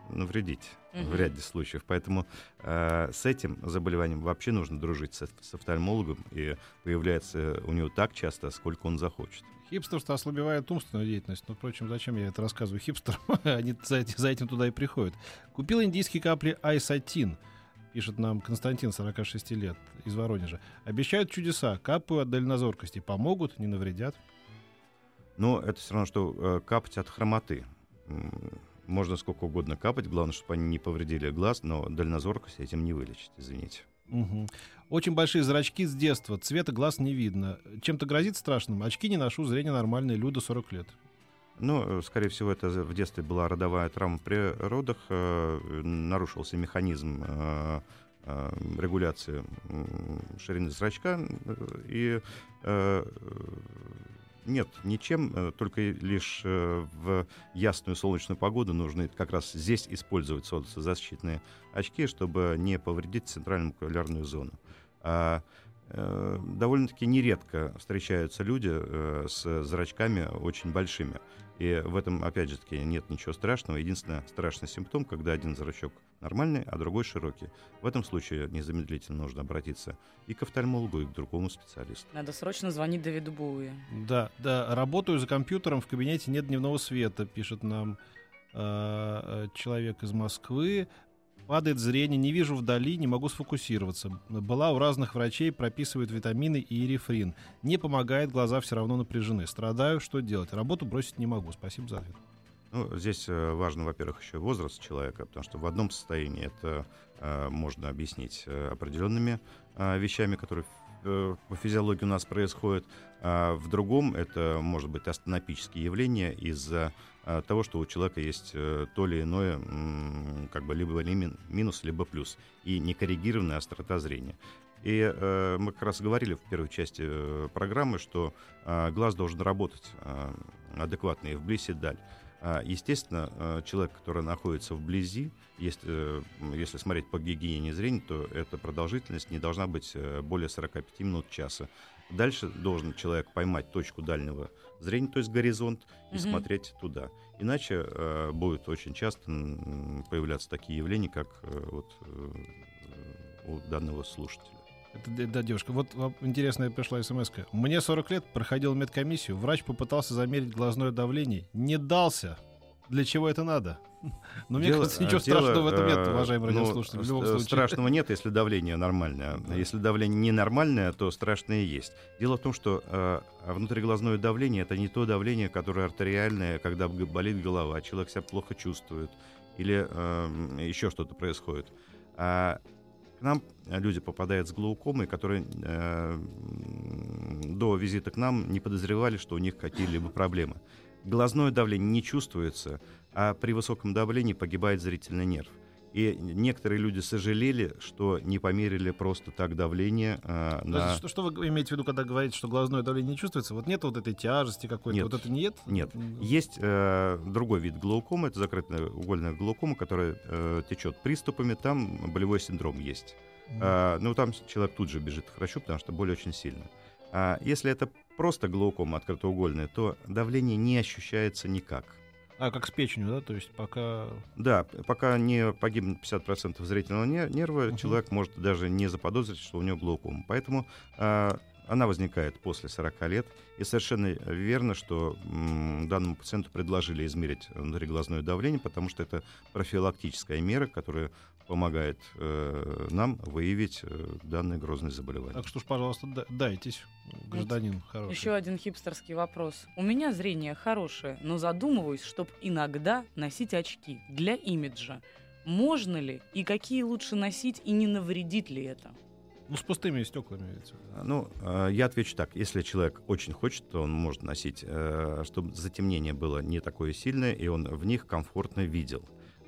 [0.09, 1.11] навредить угу.
[1.11, 1.85] в ряде случаев.
[1.87, 2.27] Поэтому
[2.61, 8.14] э, с этим заболеванием вообще нужно дружить с, с офтальмологом, и появляется у него так
[8.14, 9.45] часто, сколько он захочет.
[9.68, 11.45] Хипстерство ослабевает умственную деятельность.
[11.49, 13.21] Но, впрочем, зачем я это рассказываю хипстерам?
[13.45, 15.14] Они за, за этим туда и приходят.
[15.53, 17.37] Купил индийские капли айсатин—
[17.92, 20.61] пишет нам Константин, 46 лет, из Воронежа.
[20.85, 22.98] Обещают чудеса, капают от дальнозоркости.
[22.98, 24.14] Помогут, не навредят?
[25.37, 27.64] Ну, это все равно, что э, капать от хромоты.
[28.87, 33.31] Можно сколько угодно капать, главное, чтобы они не повредили глаз, но дальнозоркость этим не вылечить,
[33.38, 33.83] извините.
[34.09, 34.48] Мгм.
[34.90, 37.59] Очень большие зрачки с детства, цвета глаз не видно.
[37.81, 38.83] Чем-то грозит страшным?
[38.83, 40.88] Очки не ношу, зрение нормальное, Люда 40 лет.
[41.59, 47.23] Ну, э, скорее всего, это в детстве была родовая травма при родах, э, нарушился механизм
[47.27, 47.81] э,
[48.25, 49.45] э, регуляции
[50.38, 51.21] ширины зрачка,
[51.87, 52.21] и
[52.62, 53.05] э,
[54.45, 61.41] нет, ничем, э, только лишь в ясную солнечную погоду нужно как раз здесь использовать солнцезащитные
[61.73, 64.53] очки, чтобы не повредить центральную макулярную зону.
[65.94, 71.20] Э, довольно-таки нередко встречаются люди э, с зрачками очень большими.
[71.59, 73.76] И в этом, опять же таки, нет ничего страшного.
[73.76, 77.48] Единственный страшный симптом, когда один зрачок нормальный, а другой широкий.
[77.83, 82.07] В этом случае незамедлительно нужно обратиться и к офтальмологу, и к другому специалисту.
[82.14, 83.70] Надо срочно звонить Давиду Боуи.
[84.09, 87.98] Да, да, работаю за компьютером, в кабинете нет дневного света, пишет нам
[88.55, 90.88] э, человек из Москвы.
[91.46, 94.20] Падает зрение, не вижу вдали, не могу сфокусироваться.
[94.28, 97.35] Была у разных врачей, прописывают витамины и эрифрин.
[97.62, 99.46] Не помогает, глаза все равно напряжены.
[99.46, 100.52] Страдаю, что делать?
[100.52, 101.52] Работу бросить не могу.
[101.52, 102.16] Спасибо за ответ.
[102.72, 106.87] Ну, здесь э, важно, во-первых, еще возраст человека, потому что в одном состоянии это
[107.20, 109.40] э, можно объяснить э, определенными
[109.76, 110.64] э, вещами, которые
[111.05, 112.87] э, по физиологии у нас происходят,
[113.20, 116.94] а в другом это может быть астенопические явления из-за
[117.25, 119.59] э, того, что у человека есть э, то или иное,
[120.53, 124.37] как бы либо минус, либо плюс, и некоррегированная острота зрения.
[124.83, 127.07] И э, мы как раз говорили в первой части
[127.49, 130.35] программы, что глаз должен работать э,
[130.77, 131.99] адекватно и вблизи и даль.
[132.41, 136.25] А, Естественно, человек, который находится вблизи, если,
[136.57, 141.69] если смотреть по гигиене зрения, то эта продолжительность не должна быть более 45 минут часа.
[142.16, 146.18] Дальше должен человек поймать точку дальнего зрения, то есть горизонт, и Мгм.
[146.18, 147.11] смотреть туда.
[147.38, 149.22] Иначе э, будет очень часто
[150.11, 152.33] появляться такие явления, как э, вот, э,
[153.48, 154.53] у данного слушателя.
[154.94, 155.88] Это, да, девушка, вот
[156.20, 157.46] интересная пришла смс -ка.
[157.53, 161.48] Мне 40 лет, проходил медкомиссию, врач попытался замерить глазное давление.
[161.55, 162.37] Не дался.
[162.92, 163.78] Для чего это надо?
[164.50, 167.00] Но мне Дело- кажется, ничего дело, страшного в этом нет, э, уважаемые ну, радиослушатели.
[167.00, 167.46] В любом ст- случае.
[167.46, 169.38] Страшного нет, если давление нормальное.
[169.38, 169.55] Да.
[169.55, 171.90] Если давление ненормальное, то страшное есть.
[172.20, 177.42] Дело в том, что э, внутриглазное давление это не то давление, которое артериальное, когда болит
[177.42, 179.11] голова, человек себя плохо чувствует
[179.57, 181.72] или э, еще что-то происходит.
[182.18, 182.61] А
[183.20, 186.18] к нам люди попадают с глаукомой, которые э,
[187.44, 190.61] до визита к нам не подозревали, что у них какие-либо проблемы.
[191.05, 192.81] Глазное давление не чувствуется,
[193.12, 195.49] а при высоком давлении погибает зрительный нерв.
[195.93, 200.95] И некоторые люди сожалели, что не померили просто так давление э, на...
[200.95, 203.53] Что, что вы имеете в виду, когда говорите, что глазное давление не чувствуется?
[203.53, 204.97] Вот нет вот этой тяжести какой-то?
[204.97, 205.05] Нет.
[205.05, 205.57] Вот это нет?
[205.67, 205.91] Нет.
[206.19, 212.41] Есть э, другой вид глаукомы, это закрытая угольная глаукома, которая э, течет приступами, там болевой
[212.41, 213.15] синдром есть.
[213.51, 213.59] м.
[213.61, 216.71] А, ну, там человек тут же бежит к врачу, потому что боль очень сильная.
[217.12, 221.85] А если это просто глаукома открытоугольная, то давление не ощущается никак.
[222.38, 223.20] А, как с печенью, да?
[223.20, 224.09] То есть пока...
[224.37, 227.77] Да, пока не погибнет 50% зрительного не- нерва, Мгм.
[227.77, 230.25] человек может даже не заподозрить, что у него глаукома.
[230.27, 230.66] Поэтому
[230.98, 233.27] а, она возникает после 40 лет.
[233.59, 235.16] И совершенно верно, что
[235.88, 239.22] данному пациенту предложили измерить внутриглазное давление, потому что это
[239.53, 241.11] профилактическая мера, которая
[241.46, 245.35] помогает э, нам выявить э, данное грозное заболевание.
[245.35, 246.83] Так что ж, пожалуйста, да- дайтесь,
[247.27, 248.12] гражданин хороший.
[248.12, 249.66] Еще один хипстерский вопрос.
[249.77, 255.03] У меня зрение хорошее, но задумываюсь, чтобы иногда носить очки для имиджа.
[255.44, 258.92] Можно ли и какие лучше носить и не навредит ли это?
[259.48, 260.42] Ну, с пустыми стеклами.
[260.42, 260.92] имеется в виду.
[260.94, 262.35] А, Ну, э, я отвечу так.
[262.35, 267.33] Если человек очень хочет, то он может носить, э, чтобы затемнение было не такое сильное,
[267.33, 269.05] и он в них комфортно видел.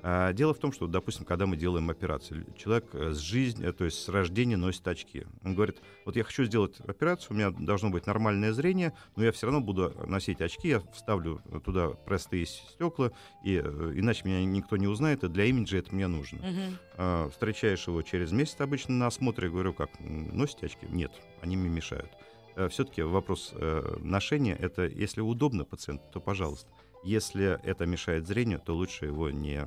[0.07, 3.73] А, Дело в том, что, допустим, когда мы делаем операцию, человек э, с жизни, э,
[3.73, 5.25] то есть с рождения носит очки.
[5.43, 9.31] Он говорит, вот я хочу сделать операцию, у меня должно быть нормальное зрение, но я
[9.31, 13.13] все равно буду носить очки, я вставлю туда простые стекла,
[13.43, 16.37] и э, иначе меня никто не узнает, и для имиджа это мне нужно.
[16.97, 20.85] А, встречаешь его через месяц обычно на осмотре, говорю, как, носите очки?
[20.87, 22.11] Нет, они мне мешают.
[22.69, 23.53] Все-таки вопрос
[23.99, 26.69] ношения, это если удобно пациенту, то пожалуйста.
[27.05, 29.63] Если это мешает зрению, то лучше его не...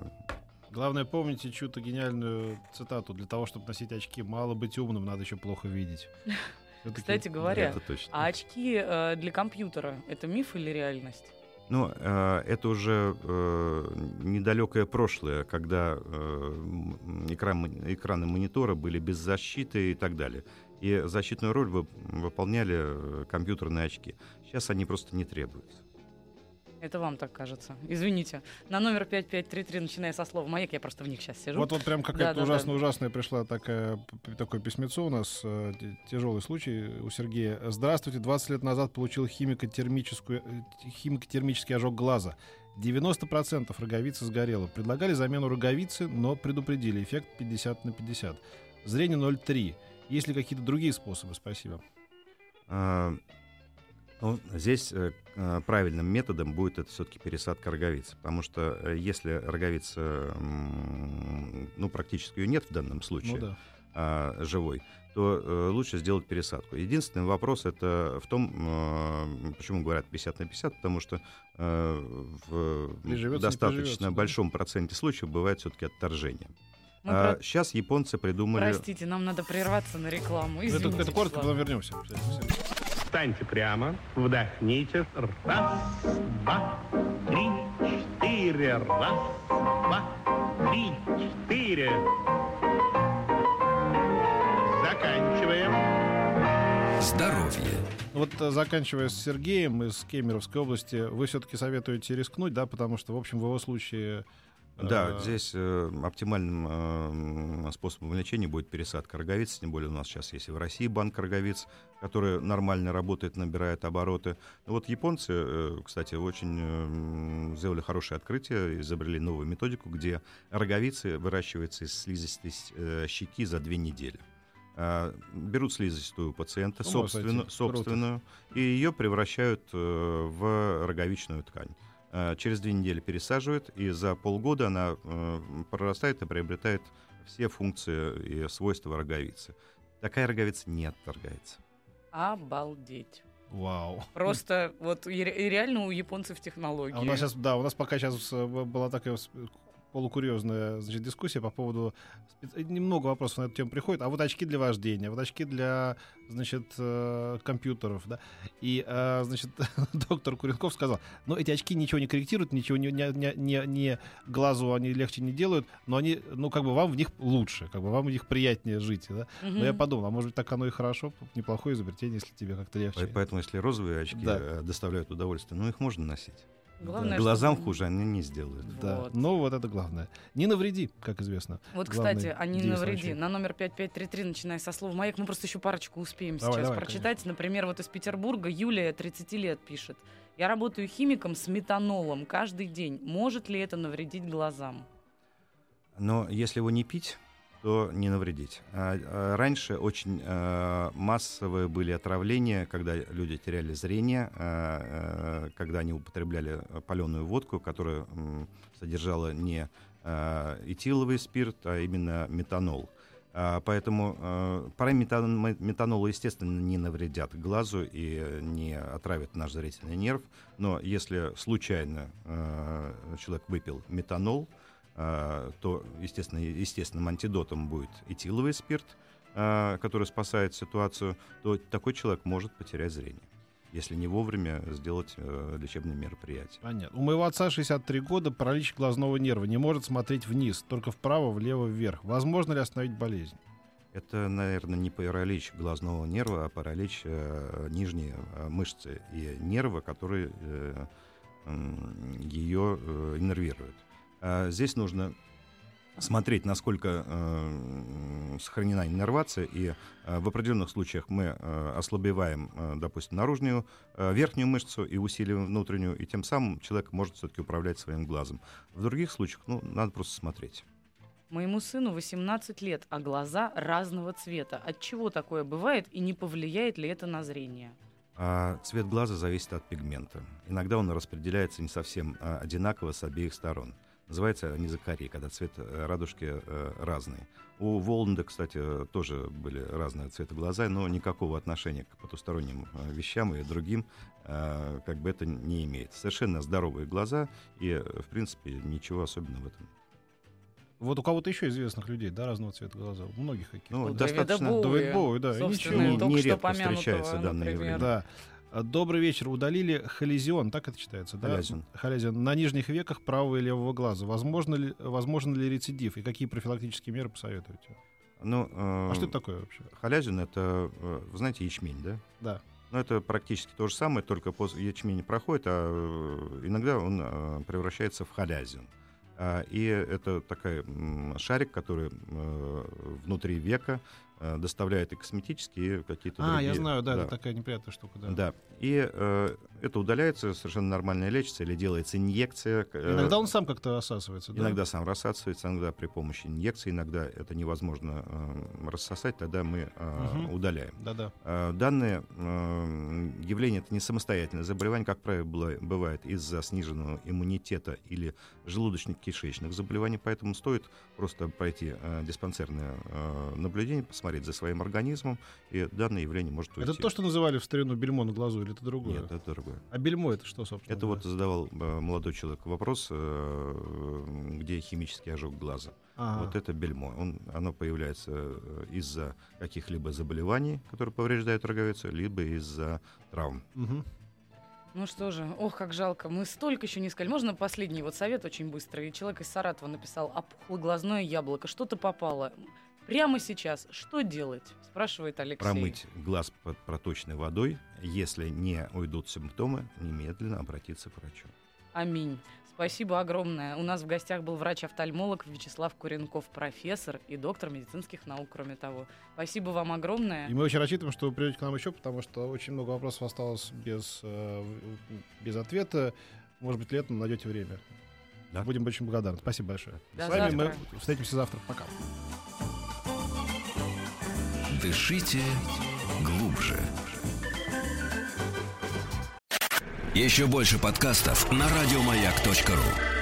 [0.73, 3.15] Главное, помните чью-то гениальную цитату.
[3.15, 5.69] Для того, чтобы носить очки, мало быть умным, надо еще плохо.
[5.69, 7.75] Всё-таки- Кстати говоря.
[8.11, 11.25] А очки э, для компьютера это миф или реальность?
[11.71, 16.55] Ну, э, это уже э, недалекое прошлое, когда э,
[17.29, 20.45] экран- экраны монитора были без защиты и так далее.
[20.81, 21.87] И защитную роль вы-
[22.23, 24.15] выполняли э, компьютерные очки.
[24.45, 25.83] Сейчас они просто не требуются.
[26.81, 27.77] Это вам так кажется.
[27.89, 28.43] Извините.
[28.69, 31.59] На номер 5533, начиная со слова «Маяк», я просто в них сейчас сижу.
[31.59, 33.99] Вот вот прям какая-то ужасно-ужасная пришла такая,
[34.37, 35.73] такое письмецо у нас, э,
[36.11, 37.59] тяжелый случай у Сергея.
[37.71, 42.37] Здравствуйте, 20 лет назад получил химико-термическую, э, химико-термический ожог глаза.
[42.79, 44.69] 90% роговицы сгорело.
[44.69, 47.03] Предлагали замену роговицы, но предупредили.
[47.03, 48.37] Эффект 50 на 50.
[48.85, 49.75] Зрение 0,3.
[50.09, 51.35] Есть ли какие-то другие способы?
[51.35, 51.81] Спасибо.
[52.69, 53.15] А,
[54.21, 59.33] ну, здесь э, э, правильным методом будет это все-таки пересадка роговицы, потому что э, если
[59.45, 60.35] роговица,
[61.77, 63.59] ну, практически ее нет в данном случае, Ну да.
[63.95, 64.83] а, живой,
[65.15, 66.77] то э, лучше сделать пересадку.
[66.77, 71.21] Единственный вопрос это в том, э, почему говорят 50 на 50, потому что
[71.57, 72.05] э,
[72.49, 74.11] в Приживется, достаточно приживется, да.
[74.11, 76.49] большом проценте случаев бывает все-таки отторжение.
[77.05, 78.65] Мы про- сейчас японцы придумали...
[78.73, 80.61] Простите, нам надо прерваться на рекламу.
[80.61, 81.45] Это, Извините, это коротко, Вячеслав.
[81.45, 81.95] потом вернемся.
[83.09, 85.07] Встаньте прямо, вдохните.
[85.47, 85.81] Раз,
[86.45, 86.79] два,
[87.27, 87.49] три,
[87.81, 88.77] четыре.
[88.77, 89.19] Раз,
[89.49, 90.05] два,
[90.71, 91.91] три, четыре.
[94.85, 95.73] Заканчиваем.
[97.01, 97.79] Здоровье.
[98.13, 103.15] Вот э, заканчивая с Сергеем из Кемеровской области, вы все-таки советуете рискнуть, да, потому что,
[103.15, 104.27] в общем, в его случае...
[104.83, 110.33] Да, здесь э, оптимальным э, способом лечения будет пересадка роговиц, тем более у нас сейчас
[110.33, 111.67] есть и в России банк роговиц,
[112.01, 114.37] который нормально работает, набирает обороты.
[114.67, 121.19] Ну Вот японцы, э, кстати, очень э, сделали хорошее открытие, изобрели новую методику, где роговицы
[121.19, 124.21] выращиваются из слизистой э, щеки за две недели.
[124.81, 128.23] А, Берут слизистую пациента, ума собственную, собственную,
[128.55, 131.75] и ее превращают э, в роговичную ткань.
[132.13, 135.41] Э, Через две недели пересаживают, и за полгода она э,
[135.71, 136.83] прорастает и приобретает
[137.27, 139.55] все функции и свойства роговицы.
[140.01, 141.59] Такая роговица не отторгается.
[142.11, 143.23] Обалдеть.
[143.51, 144.03] Вау.
[144.15, 146.95] Просто вот и ре- и реально у японцев технологии.
[146.97, 149.17] А у нас сейчас, да, у нас пока сейчас была такая
[149.93, 151.95] полукурьезная значит, дискуссия по поводу...
[152.57, 154.01] Немного вопросов на эту тему приходит.
[154.03, 155.97] А вот очки для вождения, вот очки для,
[156.29, 158.21] значит, э, компьютеров, да.
[158.61, 159.51] И, э, значит,
[160.09, 164.73] доктор Куренков сказал, ну, эти очки ничего не корректируют, ничего не, не, не, не- глазу
[164.73, 167.91] они легче не делают, но они, ну, как бы вам в них лучше, как бы
[167.91, 169.27] вам в них приятнее жить, да.
[169.43, 169.59] Мгм.
[169.59, 172.79] Но я подумал, а может быть, так оно и хорошо, неплохое изобретение, если тебе как-то
[172.79, 173.07] легче.
[173.07, 174.39] По- Поэтому, если розовые очки Да.
[174.39, 176.35] э, доставляют удовольствие, ну их можно носить.
[176.81, 178.67] Главное, Глазам чтобы- хуже они не сделают.
[178.81, 179.15] Да, Вот.
[179.15, 180.09] ну вот это главное.
[180.35, 181.59] Не навреди, как известно.
[181.75, 183.15] Вот, кстати, они девиз навреди.
[183.15, 186.79] На номер 5533, начиная со слова «Маяк», мы просто еще парочку успеем Давай, сейчас давай,
[186.79, 187.25] прочитать.
[187.25, 189.97] Например, вот из Петербурга Юлия, 30 лет, пишет.
[190.37, 193.01] Я работаю химиком с метанолом каждый день.
[193.03, 194.85] Может ли это навредить глазам?
[195.99, 197.19] Но если его не пить,
[197.69, 198.63] то не навредить.
[198.73, 204.31] А, а, Раньше очень а, массовые были отравления, когда люди теряли зрение,
[205.55, 208.07] когда они употребляли паленую водку, которая
[208.81, 209.69] содержала не
[210.03, 212.89] этиловый спирт, а именно метанол.
[213.35, 220.23] Поэтому пары метан- метанола, естественно, не навредят глазу и не отравят наш зрительный нерв.
[220.57, 222.09] Но если случайно
[223.19, 224.49] человек выпил метанол,
[224.99, 228.85] то, естественно, естественным антидотом будет этиловый спирт,
[229.41, 233.23] а, который спасает ситуацию, то такой человек может потерять зрение,
[233.73, 236.59] если не вовремя сделать э, лечебные мероприятия.
[236.61, 236.99] Понятно.
[236.99, 241.67] У моего отца 63 года, паралич глазного нерва, не может смотреть вниз, только вправо, влево,
[241.67, 242.03] вверх.
[242.03, 243.37] Возможно ли остановить болезнь?
[243.93, 250.33] Это, наверное, не паралич глазного нерва, а паралич э, нижней э, мышцы и нерва, который
[250.41, 250.87] э,
[251.47, 253.77] м, ее э, иннервирует.
[254.21, 255.15] А здесь нужно
[255.99, 263.17] смотреть, насколько э, сохранена иннервация, и э, в определенных случаях мы э, ослабеваем, э, допустим,
[263.17, 268.07] наружную, э, верхнюю мышцу и усиливаем внутреннюю, и тем самым человек может все-таки управлять своим
[268.07, 268.41] глазом.
[268.75, 270.65] В других случаях, ну, надо просто смотреть.
[271.31, 274.57] Моему сыну 18 лет, а глаза разного цвета.
[274.65, 277.71] От чего такое бывает и не повлияет ли это на зрение?
[278.17, 280.23] А цвет глаза зависит от пигмента.
[280.49, 283.75] Иногда он распределяется не совсем а, одинаково с обеих сторон.
[284.09, 287.27] Называется анизокория, когда цвет э, радужки э, разный.
[287.59, 288.61] У Воланда, кстати,
[288.93, 293.85] тоже были разные цвета глаза, но никакого отношения к потусторонним э, вещам и другим
[294.25, 295.93] э, как бы это не имеет.
[295.93, 297.29] Совершенно здоровые глаза,
[297.61, 299.69] и, э, в принципе, ничего особенного в этом.
[300.79, 303.05] Вот у кого-то еще известных людей, да, разного цвета глаза.
[303.17, 303.75] У многих каких-то.
[303.77, 305.75] Ну, достаточно- Боуи, Боуи, да, и ничего.
[305.83, 307.79] Не- что помянутого, встречается данное явление.
[307.79, 308.05] Да.
[308.51, 309.29] А, Добрый вечер.
[309.29, 311.29] Удалили холезион, так это читается, да?
[311.29, 311.65] Халязион.
[311.75, 312.25] Халязион.
[312.25, 314.07] На нижних веках правого и левого глаза.
[314.07, 315.97] Возможно ли, возможно ли рецидив?
[315.97, 317.77] И какие профилактические меры посоветуете?
[318.23, 319.63] Ну, э, А что это такое вообще?
[319.81, 321.99] Халязин— это, э, вы знаете, ячмень, да?
[322.21, 322.41] Да.
[322.71, 325.71] Но это практически то же самое, только после ячмень проходит, а
[326.43, 328.67] э, иногда он э, превращается в халязин.
[329.21, 330.65] А, И это такой
[331.19, 331.91] шарик, который
[333.05, 333.81] внутри века
[334.39, 336.49] доставляет и косметические, и какие-то А, другие.
[336.49, 338.09] я знаю, да, это такая неприятная штука, да.
[338.11, 338.35] Да.
[338.59, 342.67] И э, это удаляется, совершенно нормально лечится, или делается инъекция.
[342.73, 344.41] э, Иногда он сам как-то рассасывается, да?
[344.43, 350.15] Иногда сам рассасывается, иногда при помощи инъекции, иногда это невозможно э, рассосать, тогда мы э,
[350.15, 350.33] Мгм.
[350.33, 350.75] удаляем.
[350.83, 351.13] Да-да.
[351.25, 358.15] Э, Данное э, явление это не самостоятельное заболевание, как правило, бывает из-за сниженного иммунитета или
[358.47, 365.19] желудочно-кишечных заболеваний, поэтому стоит просто пройти э, диспансерное э, наблюдение, посмотреть за своим организмом,
[365.51, 366.71] и данное явление может уйти.
[366.71, 369.01] Это то, что называли в старину бельмо на глазу, или это другое?
[369.01, 369.59] Нет, это другое.
[369.71, 370.77] А бельмо это что, собственно?
[370.77, 371.11] Это вот говоря?
[371.11, 374.05] задавал э, молодой человек вопрос, э,
[374.39, 375.73] где химический ожог глаза.
[375.97, 376.25] Ага.
[376.25, 376.95] Вот это бельмо.
[376.97, 382.81] Он, оно появляется э, из-за каких-либо заболеваний, которые повреждают роговицу, либо из-за
[383.11, 383.43] травм.
[383.55, 383.85] Мгм.
[384.75, 386.09] Ну что же, ох, как жалко.
[386.09, 387.11] Мы столько еще не сказали.
[387.11, 388.93] Можно последний вот совет очень быстрый?
[388.93, 392.33] Человек из Саратова написал, опухло глазное яблоко, что-то попало.
[392.89, 394.43] Прямо сейчас что делать?
[394.63, 395.45] Спрашивает Алексей.
[395.45, 397.59] Промыть глаз под проточной водой.
[397.83, 401.29] Если не уйдут симптомы, немедленно обратиться к врачу.
[401.75, 402.19] Аминь.
[402.55, 403.57] Спасибо огромное.
[403.57, 408.87] У нас в гостях был врач-офтальмолог Вячеслав Куренков, профессор и доктор медицинских наук, кроме того.
[409.13, 410.27] Спасибо вам огромное.
[410.29, 413.03] И мы очень рассчитываем, что вы придете к нам еще, потому что очень много вопросов
[413.03, 414.45] осталось без, э,
[415.21, 415.93] без ответа.
[416.41, 417.61] Может быть, летом найдете время.
[418.33, 418.43] Да.
[418.45, 419.19] Будем очень благодарны.
[419.19, 419.79] Спасибо большое.
[419.93, 420.57] До С вами завтра.
[420.73, 421.39] мы встретимся завтра.
[421.47, 421.65] Пока.
[424.63, 425.23] Дышите
[426.03, 426.59] глубже.
[429.95, 432.98] Еще больше подкастов на радиомаяк.ру.